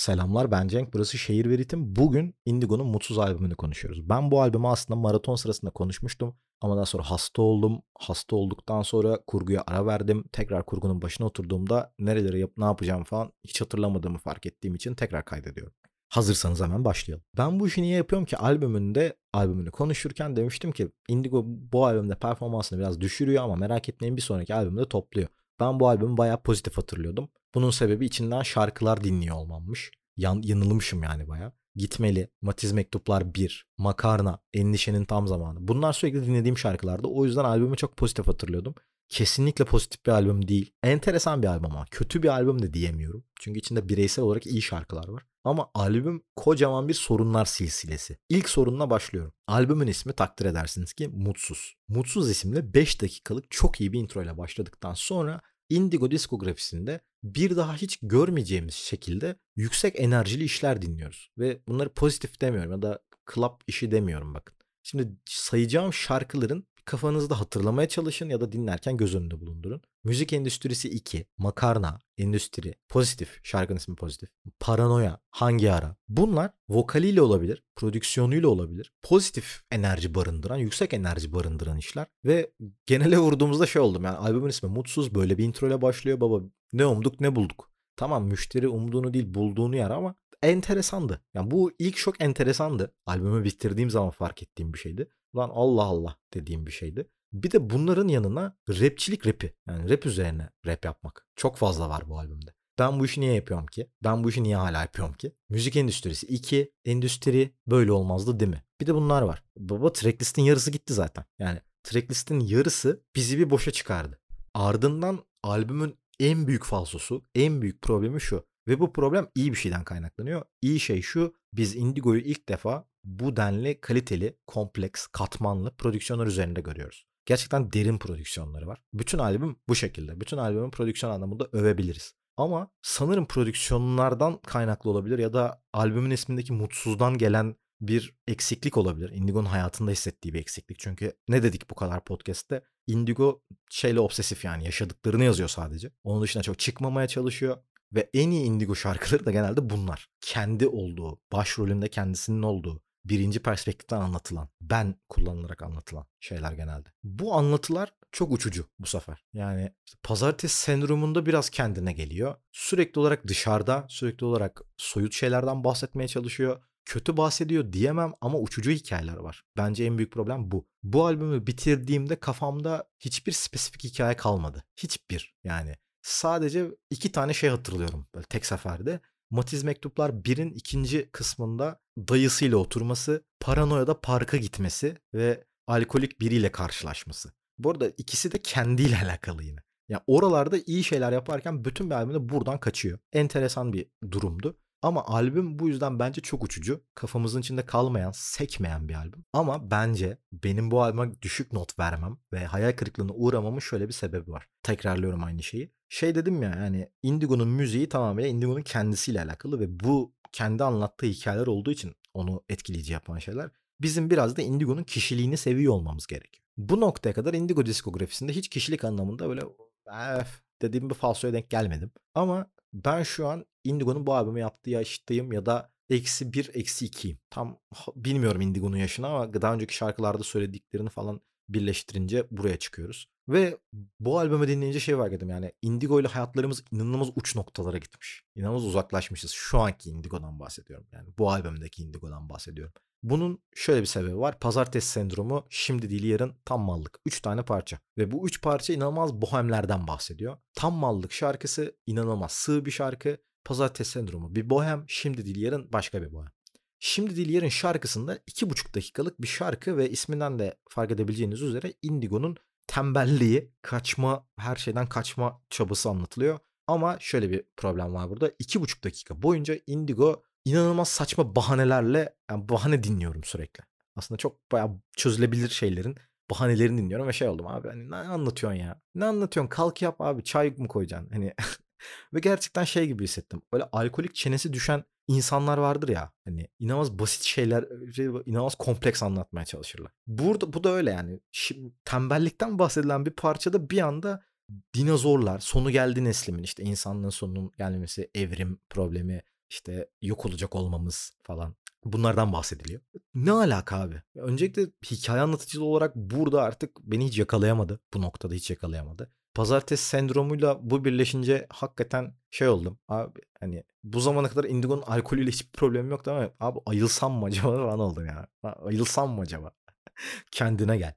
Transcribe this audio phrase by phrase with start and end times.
[0.00, 0.94] Selamlar ben Cenk.
[0.94, 1.96] Burası Şehir ve Ritim.
[1.96, 4.08] Bugün Indigo'nun Mutsuz albümünü konuşuyoruz.
[4.08, 6.36] Ben bu albümü aslında maraton sırasında konuşmuştum.
[6.60, 7.82] Ama daha sonra hasta oldum.
[7.98, 10.24] Hasta olduktan sonra kurguya ara verdim.
[10.32, 15.24] Tekrar kurgunun başına oturduğumda nereleri yap ne yapacağım falan hiç hatırlamadığımı fark ettiğim için tekrar
[15.24, 15.72] kaydediyorum.
[16.08, 17.24] Hazırsanız hemen başlayalım.
[17.38, 22.78] Ben bu işi niye yapıyorum ki albümünde albümünü konuşurken demiştim ki Indigo bu albümde performansını
[22.78, 25.28] biraz düşürüyor ama merak etmeyin bir sonraki albümde topluyor.
[25.60, 27.28] Ben bu albümü bayağı pozitif hatırlıyordum.
[27.54, 29.90] Bunun sebebi içinden şarkılar dinliyor olmammış.
[30.16, 31.52] Yan, yanılmışım yani bayağı.
[31.74, 35.68] Gitmeli, Matiz Mektuplar 1, Makarna, Endişenin Tam Zamanı.
[35.68, 37.08] Bunlar sürekli dinlediğim şarkılardı.
[37.08, 38.74] O yüzden albümü çok pozitif hatırlıyordum.
[39.08, 40.72] Kesinlikle pozitif bir albüm değil.
[40.82, 43.24] Enteresan bir albüm ama kötü bir albüm de diyemiyorum.
[43.40, 45.22] Çünkü içinde bireysel olarak iyi şarkılar var.
[45.44, 48.18] Ama albüm kocaman bir sorunlar silsilesi.
[48.28, 49.32] İlk sorunla başlıyorum.
[49.46, 51.74] Albümün ismi takdir edersiniz ki Mutsuz.
[51.88, 57.76] Mutsuz isimli 5 dakikalık çok iyi bir intro ile başladıktan sonra Indigo diskografisinde bir daha
[57.76, 61.30] hiç görmeyeceğimiz şekilde yüksek enerjili işler dinliyoruz.
[61.38, 63.02] Ve bunları pozitif demiyorum ya da
[63.34, 64.56] club işi demiyorum bakın.
[64.82, 69.82] Şimdi sayacağım şarkıların kafanızda hatırlamaya çalışın ya da dinlerken göz önünde bulundurun.
[70.04, 74.28] Müzik Endüstrisi 2, Makarna, Endüstri, Pozitif, şarkının ismi Pozitif,
[74.60, 75.96] Paranoya, Hangi Ara.
[76.08, 78.92] Bunlar vokaliyle olabilir, prodüksiyonuyla olabilir.
[79.02, 82.06] Pozitif enerji barındıran, yüksek enerji barındıran işler.
[82.24, 82.50] Ve
[82.86, 86.40] genele vurduğumuzda şey oldum yani albümün ismi Mutsuz böyle bir intro ile başlıyor baba.
[86.72, 87.70] Ne umduk ne bulduk.
[87.96, 91.20] Tamam müşteri umduğunu değil bulduğunu yer ama enteresandı.
[91.34, 92.94] Yani bu ilk şok enteresandı.
[93.06, 95.08] Albümü bitirdiğim zaman fark ettiğim bir şeydi.
[95.36, 97.10] Lan Allah Allah dediğim bir şeydi.
[97.32, 99.54] Bir de bunların yanına rapçilik rapi.
[99.68, 101.26] Yani rap üzerine rap yapmak.
[101.36, 102.54] Çok fazla var bu albümde.
[102.78, 103.90] Ben bu işi niye yapıyorum ki?
[104.04, 105.32] Ben bu işi niye hala yapıyorum ki?
[105.48, 108.64] Müzik endüstrisi 2, endüstri böyle olmazdı değil mi?
[108.80, 109.44] Bir de bunlar var.
[109.56, 111.24] Baba tracklistin yarısı gitti zaten.
[111.38, 114.20] Yani tracklistin yarısı bizi bir boşa çıkardı.
[114.54, 118.46] Ardından albümün en büyük falsosu, en büyük problemi şu.
[118.68, 120.42] Ve bu problem iyi bir şeyden kaynaklanıyor.
[120.62, 127.06] İyi şey şu, biz Indigo'yu ilk defa bu denli kaliteli, kompleks, katmanlı prodüksiyonlar üzerinde görüyoruz.
[127.26, 128.82] Gerçekten derin prodüksiyonları var.
[128.92, 130.20] Bütün albüm bu şekilde.
[130.20, 132.14] Bütün albümün prodüksiyon anlamında övebiliriz.
[132.36, 139.10] Ama sanırım prodüksiyonlardan kaynaklı olabilir ya da albümün ismindeki mutsuzdan gelen bir eksiklik olabilir.
[139.10, 140.78] Indigo'nun hayatında hissettiği bir eksiklik.
[140.78, 142.62] Çünkü ne dedik bu kadar podcast'te?
[142.86, 145.90] Indigo şeyle obsesif yani yaşadıklarını yazıyor sadece.
[146.04, 147.56] Onun dışında çok çıkmamaya çalışıyor.
[147.92, 150.08] Ve en iyi Indigo şarkıları da genelde bunlar.
[150.20, 156.88] Kendi olduğu, başrolünde kendisinin olduğu, birinci perspektiften anlatılan, ben kullanılarak anlatılan şeyler genelde.
[157.04, 159.24] Bu anlatılar çok uçucu bu sefer.
[159.32, 159.72] Yani
[160.02, 162.34] pazartesi sendromunda biraz kendine geliyor.
[162.52, 166.62] Sürekli olarak dışarıda, sürekli olarak soyut şeylerden bahsetmeye çalışıyor.
[166.84, 169.42] Kötü bahsediyor diyemem ama uçucu hikayeler var.
[169.56, 170.68] Bence en büyük problem bu.
[170.82, 174.64] Bu albümü bitirdiğimde kafamda hiçbir spesifik hikaye kalmadı.
[174.76, 175.76] Hiçbir yani.
[176.02, 179.00] Sadece iki tane şey hatırlıyorum böyle tek seferde.
[179.30, 187.32] Matiz Mektuplar 1'in ikinci kısmında dayısıyla oturması, paranoyada parka gitmesi ve alkolik biriyle karşılaşması.
[187.58, 189.60] Bu arada ikisi de kendiyle alakalı yine.
[189.88, 192.98] Yani oralarda iyi şeyler yaparken bütün bir albümde buradan kaçıyor.
[193.12, 194.58] Enteresan bir durumdu.
[194.82, 196.84] Ama albüm bu yüzden bence çok uçucu.
[196.94, 199.24] Kafamızın içinde kalmayan, sekmeyen bir albüm.
[199.32, 204.30] Ama bence benim bu albüme düşük not vermem ve hayal kırıklığına uğramamın şöyle bir sebebi
[204.30, 204.48] var.
[204.62, 205.72] Tekrarlıyorum aynı şeyi.
[205.88, 211.46] Şey dedim ya yani Indigo'nun müziği tamamen Indigo'nun kendisiyle alakalı ve bu kendi anlattığı hikayeler
[211.46, 213.50] olduğu için onu etkileyici yapan şeyler.
[213.80, 216.44] Bizim biraz da Indigo'nun kişiliğini seviyor olmamız gerekiyor.
[216.56, 219.42] Bu noktaya kadar Indigo diskografisinde hiç kişilik anlamında böyle
[220.62, 221.90] dediğim bir falsoya denk gelmedim.
[222.14, 227.18] Ama ben şu an Indigo'nun bu albümü yaptığı yaştayım ya da eksi bir, eksi ikiyim.
[227.30, 227.58] Tam
[227.96, 233.08] bilmiyorum Indigo'nun yaşını ama daha önceki şarkılarda söylediklerini falan birleştirince buraya çıkıyoruz.
[233.28, 233.58] Ve
[234.00, 238.22] bu albümü dinleyince şey fark ettim yani Indigo ile hayatlarımız inanılmaz uç noktalara gitmiş.
[238.36, 239.30] İnanılmaz uzaklaşmışız.
[239.30, 240.86] Şu anki Indigo'dan bahsediyorum.
[240.92, 242.74] Yani bu albümdeki Indigo'dan bahsediyorum.
[243.02, 244.38] Bunun şöyle bir sebebi var.
[244.38, 247.00] Pazartesi sendromu şimdi değil yarın tam mallık.
[247.06, 247.78] 3 tane parça.
[247.98, 250.36] Ve bu 3 parça inanılmaz bohemlerden bahsediyor.
[250.54, 253.18] Tam mallık şarkısı inanılmaz sığ bir şarkı.
[253.44, 254.84] Pazartesi sendromu bir bohem.
[254.88, 256.30] Şimdi değil yarın başka bir bohem.
[256.78, 262.36] Şimdi değil yarın şarkısında 2,5 dakikalık bir şarkı ve isminden de fark edebileceğiniz üzere Indigo'nun
[262.66, 266.38] tembelliği, kaçma, her şeyden kaçma çabası anlatılıyor.
[266.66, 268.28] Ama şöyle bir problem var burada.
[268.28, 273.64] 2,5 dakika boyunca Indigo inanılmaz saçma bahanelerle yani bahane dinliyorum sürekli.
[273.96, 275.96] Aslında çok bayağı çözülebilir şeylerin
[276.30, 278.82] bahanelerini dinliyorum ve şey oldum abi hani ne anlatıyorsun ya?
[278.94, 279.48] Ne anlatıyorsun?
[279.48, 281.10] Kalk yap abi çay mı koyacaksın?
[281.12, 281.34] Hani
[282.14, 283.42] ve gerçekten şey gibi hissettim.
[283.52, 286.12] Böyle alkolik çenesi düşen insanlar vardır ya.
[286.24, 289.92] Hani inanılmaz basit şeyler, şey, inanılmaz kompleks anlatmaya çalışırlar.
[290.06, 291.20] Burada bu da öyle yani.
[291.32, 294.22] Şimdi tembellikten bahsedilen bir parçada bir anda
[294.74, 301.54] dinozorlar, sonu geldi neslimin işte insanlığın sonunun gelmesi, evrim problemi, işte yok olacak olmamız falan.
[301.84, 302.80] Bunlardan bahsediliyor.
[303.14, 304.02] Ne alaka abi?
[304.14, 307.80] Öncelikle hikaye anlatıcılığı olarak burada artık beni hiç yakalayamadı.
[307.94, 309.12] Bu noktada hiç yakalayamadı.
[309.34, 312.78] Pazartesi sendromuyla bu birleşince hakikaten şey oldum.
[312.88, 317.56] Abi hani bu zamana kadar Indigo'nun alkolüyle hiçbir problemim yoktu ama abi ayılsam mı acaba
[317.56, 318.26] falan oldum ya.
[318.42, 319.50] Ayılsam mı acaba?
[320.30, 320.94] Kendine gel.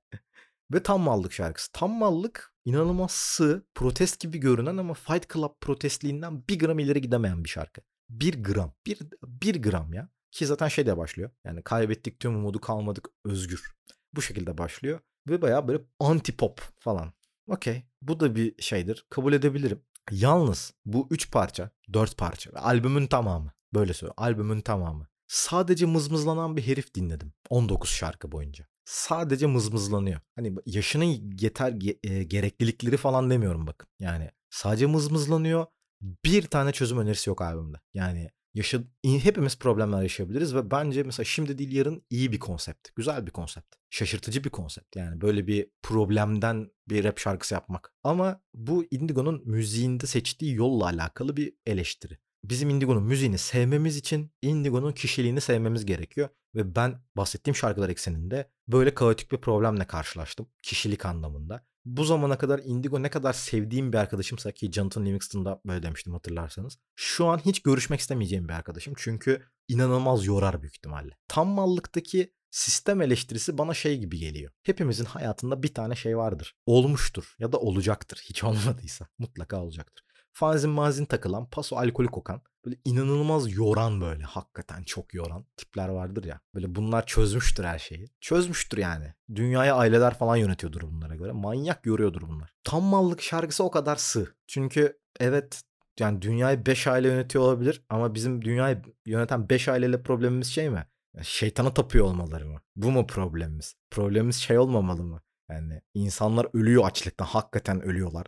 [0.74, 1.72] Ve tam mallık şarkısı.
[1.72, 7.44] Tam mallık inanılmaz sığ, protest gibi görünen ama Fight Club protestliğinden bir gram ileri gidemeyen
[7.44, 7.82] bir şarkı.
[8.10, 8.74] Bir gram.
[8.86, 10.10] Bir, bir gram ya.
[10.32, 11.30] Ki zaten şey de başlıyor.
[11.46, 13.74] Yani kaybettik tüm umudu kalmadık özgür.
[14.14, 15.00] Bu şekilde başlıyor.
[15.30, 17.14] Ve baya böyle anti pop falan.
[17.48, 17.84] Okey.
[18.02, 19.06] Bu da bir şeydir.
[19.10, 19.82] Kabul edebilirim.
[20.12, 23.54] Yalnız bu üç parça, dört parça ve albümün tamamı.
[23.74, 24.24] Böyle söylüyorum.
[24.24, 25.08] Albümün tamamı.
[25.28, 27.34] Sadece mızmızlanan bir herif dinledim.
[27.50, 28.68] 19 şarkı boyunca.
[28.86, 30.20] Sadece mızmızlanıyor.
[30.36, 31.74] Hani yaşının yeter
[32.04, 33.90] e, gereklilikleri falan demiyorum bakın.
[34.00, 35.66] Yani sadece mızmızlanıyor.
[36.02, 37.78] Bir tane çözüm önerisi yok albümde.
[37.94, 42.90] Yani yaşa, hepimiz problemler yaşayabiliriz ve bence mesela şimdi değil yarın iyi bir konsept.
[42.96, 43.76] Güzel bir konsept.
[43.90, 44.96] Şaşırtıcı bir konsept.
[44.96, 47.94] Yani böyle bir problemden bir rap şarkısı yapmak.
[48.04, 52.18] Ama bu Indigo'nun müziğinde seçtiği yolla alakalı bir eleştiri.
[52.44, 56.30] Bizim Indigo'nun müziğini sevmemiz için Indigo'nun kişiliğini sevmemiz gerekiyor.
[56.56, 60.48] Ve ben bahsettiğim şarkılar ekseninde böyle kaotik bir problemle karşılaştım.
[60.62, 65.84] Kişilik anlamında bu zamana kadar Indigo ne kadar sevdiğim bir arkadaşımsa ki Jonathan Livingston'da böyle
[65.84, 66.78] demiştim hatırlarsanız.
[66.96, 68.94] Şu an hiç görüşmek istemeyeceğim bir arkadaşım.
[68.98, 71.18] Çünkü inanılmaz yorar büyük ihtimalle.
[71.28, 74.52] Tam mallıktaki sistem eleştirisi bana şey gibi geliyor.
[74.64, 76.56] Hepimizin hayatında bir tane şey vardır.
[76.66, 78.24] Olmuştur ya da olacaktır.
[78.30, 84.84] Hiç olmadıysa mutlaka olacaktır fanzin mazin takılan, paso alkolü kokan, böyle inanılmaz yoran böyle hakikaten
[84.84, 86.40] çok yoran tipler vardır ya.
[86.56, 88.08] Böyle bunlar çözmüştür her şeyi.
[88.22, 89.14] Çözmüştür yani.
[89.36, 91.32] Dünyayı aileler falan yönetiyordur bunlara göre.
[91.32, 92.54] Manyak yoruyordur bunlar.
[92.64, 94.36] Tam mallık şarkısı o kadar sığ.
[94.48, 95.64] Çünkü evet
[96.00, 100.88] yani dünyayı 5 aile yönetiyor olabilir ama bizim dünyayı yöneten 5 aileyle problemimiz şey mi?
[101.22, 102.62] Şeytana tapıyor olmaları mı?
[102.76, 103.76] Bu mu problemimiz?
[103.92, 105.22] Problemimiz şey olmamalı mı?
[105.50, 107.26] Yani insanlar ölüyor açlıktan.
[107.26, 108.28] Hakikaten ölüyorlar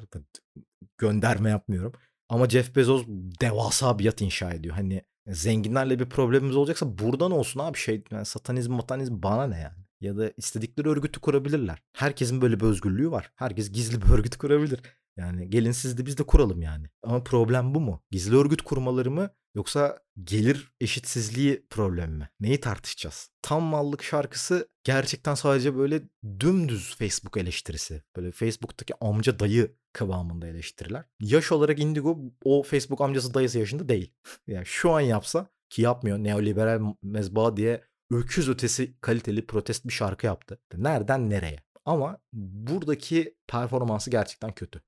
[0.97, 1.93] gönderme yapmıyorum.
[2.29, 3.05] Ama Jeff Bezos
[3.41, 4.75] devasa bir yat inşa ediyor.
[4.75, 9.85] Hani zenginlerle bir problemimiz olacaksa buradan olsun abi şey yani satanizm matanizm bana ne yani.
[10.01, 11.81] Ya da istedikleri örgütü kurabilirler.
[11.93, 13.31] Herkesin böyle bir özgürlüğü var.
[13.35, 14.79] Herkes gizli bir örgüt kurabilir.
[15.17, 16.87] Yani gelin siz biz de kuralım yani.
[17.03, 18.03] Ama problem bu mu?
[18.11, 22.29] Gizli örgüt kurmaları mı yoksa gelir eşitsizliği problemi mi?
[22.39, 23.29] Neyi tartışacağız?
[23.41, 26.01] Tam mallık şarkısı gerçekten sadece böyle
[26.39, 28.03] dümdüz Facebook eleştirisi.
[28.15, 31.05] Böyle Facebook'taki amca dayı kıvamında eleştiriler.
[31.19, 34.13] Yaş olarak Indigo o Facebook amcası dayısı yaşında değil.
[34.47, 40.25] yani şu an yapsa ki yapmıyor neoliberal mezba diye öküz ötesi kaliteli protest bir şarkı
[40.25, 40.59] yaptı.
[40.73, 41.64] Nereden nereye?
[41.85, 44.81] Ama buradaki performansı gerçekten kötü.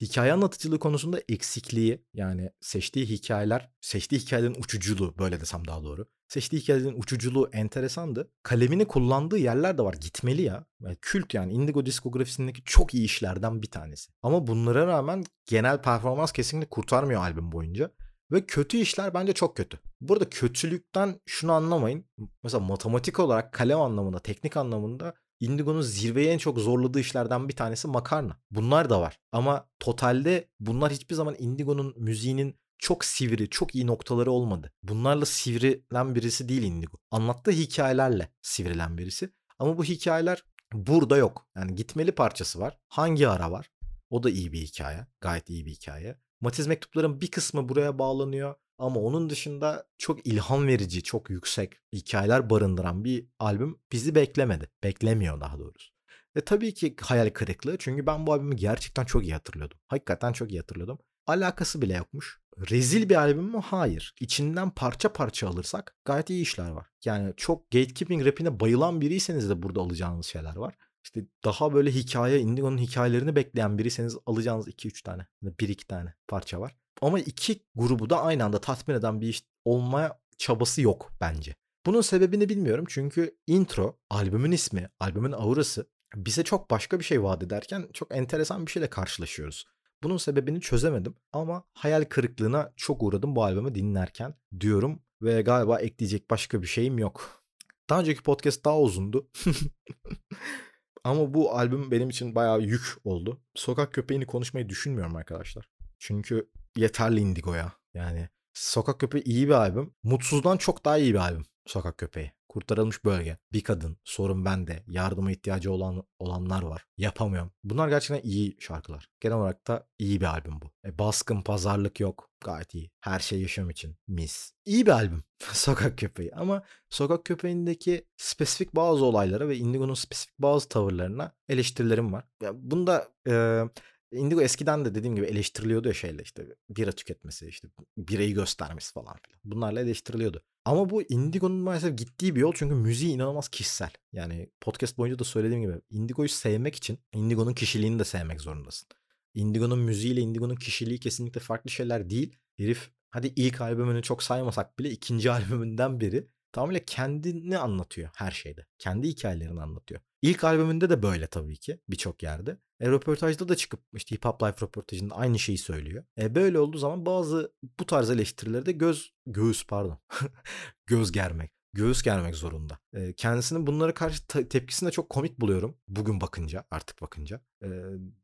[0.00, 6.06] Hikaye anlatıcılığı konusunda eksikliği yani seçtiği hikayeler, seçtiği hikayelerin uçuculuğu böyle desem daha doğru.
[6.28, 8.30] Seçtiği hikayelerin uçuculuğu enteresandı.
[8.42, 9.94] Kalemini kullandığı yerler de var.
[9.94, 10.64] Gitmeli ya.
[10.80, 14.10] Yani kült yani Indigo diskografisindeki çok iyi işlerden bir tanesi.
[14.22, 17.90] Ama bunlara rağmen genel performans kesinlikle kurtarmıyor albüm boyunca.
[18.32, 19.78] Ve kötü işler bence çok kötü.
[20.00, 22.04] Burada kötülükten şunu anlamayın.
[22.42, 27.88] Mesela matematik olarak kalem anlamında, teknik anlamında Indigo'nun zirveyi en çok zorladığı işlerden bir tanesi
[27.88, 28.36] makarna.
[28.50, 29.18] Bunlar da var.
[29.32, 34.72] Ama totalde bunlar hiçbir zaman Indigo'nun müziğinin çok sivri, çok iyi noktaları olmadı.
[34.82, 36.98] Bunlarla sivrilen birisi değil Indigo.
[37.10, 39.30] Anlattığı hikayelerle sivrilen birisi.
[39.58, 41.46] Ama bu hikayeler burada yok.
[41.56, 42.78] Yani gitmeli parçası var.
[42.88, 43.70] Hangi ara var?
[44.10, 45.06] O da iyi bir hikaye.
[45.20, 46.18] Gayet iyi bir hikaye.
[46.40, 48.54] Matiz mektupların bir kısmı buraya bağlanıyor.
[48.78, 54.70] Ama onun dışında çok ilham verici, çok yüksek hikayeler barındıran bir albüm bizi beklemedi.
[54.84, 55.92] Beklemiyor daha doğrusu.
[56.36, 59.78] Ve tabii ki hayal kırıklığı çünkü ben bu albümü gerçekten çok iyi hatırlıyordum.
[59.88, 60.98] Hakikaten çok iyi hatırlıyordum.
[61.26, 62.40] Alakası bile yokmuş.
[62.70, 63.60] Rezil bir albüm mü?
[63.64, 64.14] Hayır.
[64.20, 66.86] İçinden parça parça alırsak gayet iyi işler var.
[67.04, 70.74] Yani çok gatekeeping rapine bayılan biriyseniz de burada alacağınız şeyler var.
[71.08, 76.76] İşte daha böyle hikaye, Indigo'nun hikayelerini bekleyen biriyseniz alacağınız 2-3 tane, 1-2 tane parça var.
[77.02, 81.54] Ama iki grubu da aynı anda tatmin eden bir iş olmaya çabası yok bence.
[81.86, 87.42] Bunun sebebini bilmiyorum çünkü intro, albümün ismi, albümün aurası bize çok başka bir şey vaat
[87.42, 89.66] ederken çok enteresan bir şeyle karşılaşıyoruz.
[90.02, 96.30] Bunun sebebini çözemedim ama hayal kırıklığına çok uğradım bu albümü dinlerken diyorum ve galiba ekleyecek
[96.30, 97.42] başka bir şeyim yok.
[97.90, 99.28] Daha önceki podcast daha uzundu.
[101.04, 103.40] ama bu albüm benim için bayağı yük oldu.
[103.54, 105.68] Sokak köpeğini konuşmayı düşünmüyorum arkadaşlar.
[105.98, 107.72] Çünkü yeterli Indigo'ya.
[107.94, 109.94] Yani Sokak Köpeği iyi bir albüm.
[110.02, 111.44] Mutsuz'dan çok daha iyi bir albüm.
[111.68, 112.32] Sokak Köpeği.
[112.48, 113.38] Kurtarılmış bölge.
[113.52, 113.96] Bir kadın.
[114.04, 114.84] Sorun bende.
[114.88, 116.86] Yardıma ihtiyacı olan olanlar var.
[116.96, 117.52] Yapamıyorum.
[117.64, 119.08] Bunlar gerçekten iyi şarkılar.
[119.20, 120.70] Genel olarak da iyi bir albüm bu.
[120.84, 122.30] E, baskın pazarlık yok.
[122.44, 122.90] Gayet iyi.
[123.00, 123.96] Her şey yaşam için.
[124.08, 124.52] Mis.
[124.66, 125.24] İyi bir albüm.
[125.52, 126.34] Sokak Köpeği.
[126.34, 132.24] Ama Sokak Köpeği'ndeki spesifik bazı olaylara ve Indigo'nun spesifik bazı tavırlarına eleştirilerim var.
[132.42, 133.62] Ya bunda e,
[134.12, 139.16] Indigo eskiden de dediğim gibi eleştiriliyordu ya şeyle işte bira tüketmesi, işte birayı göstermesi falan
[139.26, 139.40] filan.
[139.44, 140.42] Bunlarla eleştiriliyordu.
[140.68, 143.90] Ama bu Indigo'nun maalesef gittiği bir yol çünkü müziği inanılmaz kişisel.
[144.12, 148.88] Yani podcast boyunca da söylediğim gibi Indigo'yu sevmek için Indigo'nun kişiliğini de sevmek zorundasın.
[149.34, 152.36] Indigo'nun müziğiyle Indigo'nun kişiliği kesinlikle farklı şeyler değil.
[152.56, 158.66] Herif hadi ilk albümünü çok saymasak bile ikinci albümünden biri tamamıyla kendini anlatıyor her şeyde.
[158.78, 160.00] Kendi hikayelerini anlatıyor.
[160.22, 162.58] İlk albümünde de böyle tabii ki birçok yerde.
[162.80, 166.04] E, röportajda da çıkıp işte Hip Hop Life röportajında aynı şeyi söylüyor.
[166.18, 169.98] E, böyle olduğu zaman bazı bu tarz eleştirileri de göz, göğüs pardon,
[170.86, 172.78] göz germek, göğüs germek zorunda.
[172.92, 175.76] E, kendisinin bunlara karşı te- tepkisini de çok komik buluyorum.
[175.88, 177.40] Bugün bakınca, artık bakınca.
[177.62, 177.68] E,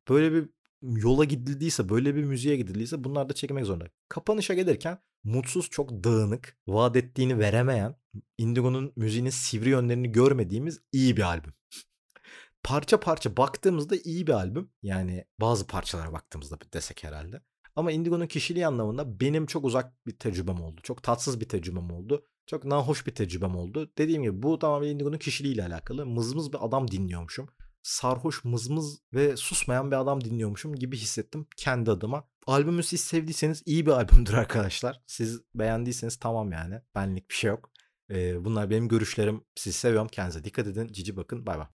[0.09, 0.49] böyle bir
[0.97, 3.85] yola gidildiyse, böyle bir müziğe gidildiyse bunlar da çekmek zorunda.
[4.09, 7.97] Kapanışa gelirken mutsuz, çok dağınık, vaat ettiğini veremeyen,
[8.39, 11.53] Indigo'nun müziğinin sivri yönlerini görmediğimiz iyi bir albüm
[12.65, 14.71] parça parça baktığımızda iyi bir albüm.
[14.83, 17.41] Yani bazı parçalara baktığımızda desek herhalde.
[17.77, 20.81] Ama Indigo'nun kişiliği anlamında benim çok uzak bir tecrübem oldu.
[20.83, 22.27] Çok tatsız bir tecrübem oldu.
[22.47, 23.93] Çok nahoş bir tecrübem oldu.
[23.99, 26.07] Dediğim gibi bu tamamen Indigo'nun kişiliğiyle alakalı.
[26.07, 27.49] Mızmız bir adam dinliyormuşum.
[27.85, 32.29] Sarhoş, mızmız ve susmayan bir adam dinliyormuşum gibi hissettim kendi adıma.
[32.47, 35.03] Albümü siz sevdiyseniz iyi bir albümdür arkadaşlar.
[35.07, 36.81] Siz beğendiyseniz tamam yani.
[36.95, 37.71] Benlik bir şey yok.
[38.45, 39.45] Bunlar benim görüşlerim.
[39.55, 40.09] Sizi seviyorum.
[40.09, 40.89] Kendinize dikkat edin.
[40.93, 41.47] Cici bakın.
[41.47, 41.67] Bay bay.